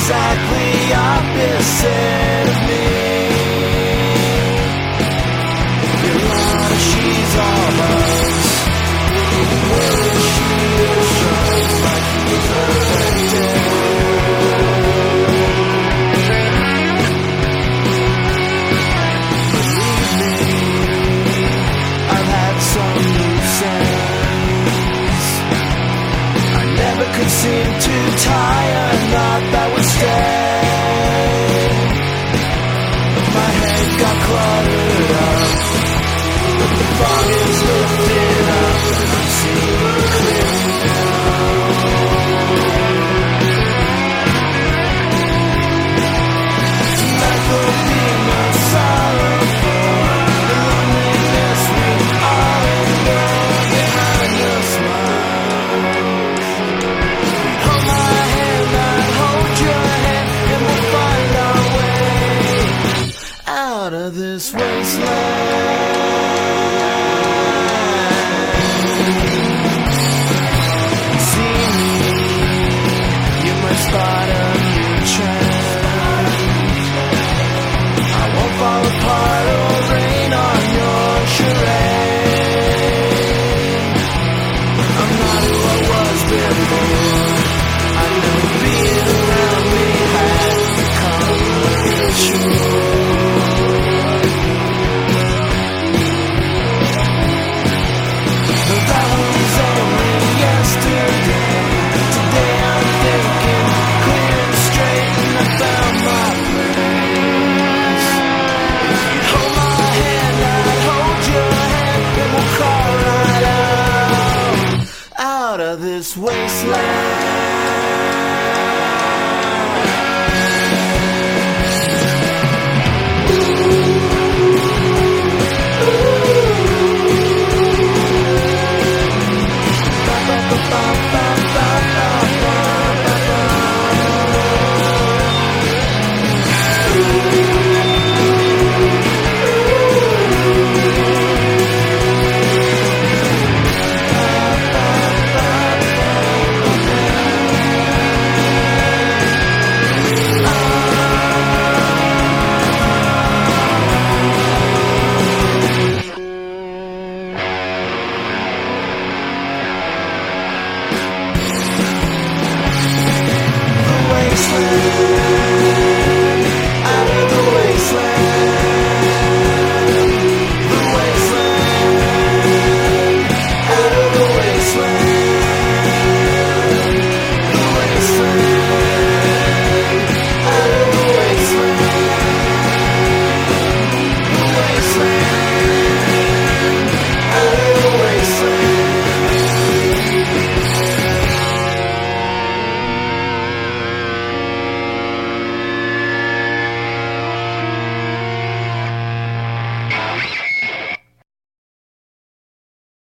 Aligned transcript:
exactly 0.00 0.72
opposite 0.94 2.48
of 2.52 2.58
me. 2.68 2.84
You're 6.04 6.24
she's 6.88 7.32
almost 7.48 8.50
Will 9.70 10.14
she 10.32 10.52
like 11.86 12.08
perfect 12.48 13.20
Believe 19.52 20.16
me, 20.20 20.44
I've 22.14 22.30
had 22.36 22.56
some 22.72 23.00
loose 23.16 23.60
ends. 23.76 25.26
I 26.56 26.64
never 26.82 27.06
could 27.14 27.30
seem 27.40 27.68
to 27.86 27.96
tie 28.24 28.59
stay 30.00 30.39
out 63.90 64.06
of 64.06 64.14
this 64.14 64.52
wasteland. 64.54 65.89
This 115.90 116.16
wasteland. 116.16 117.39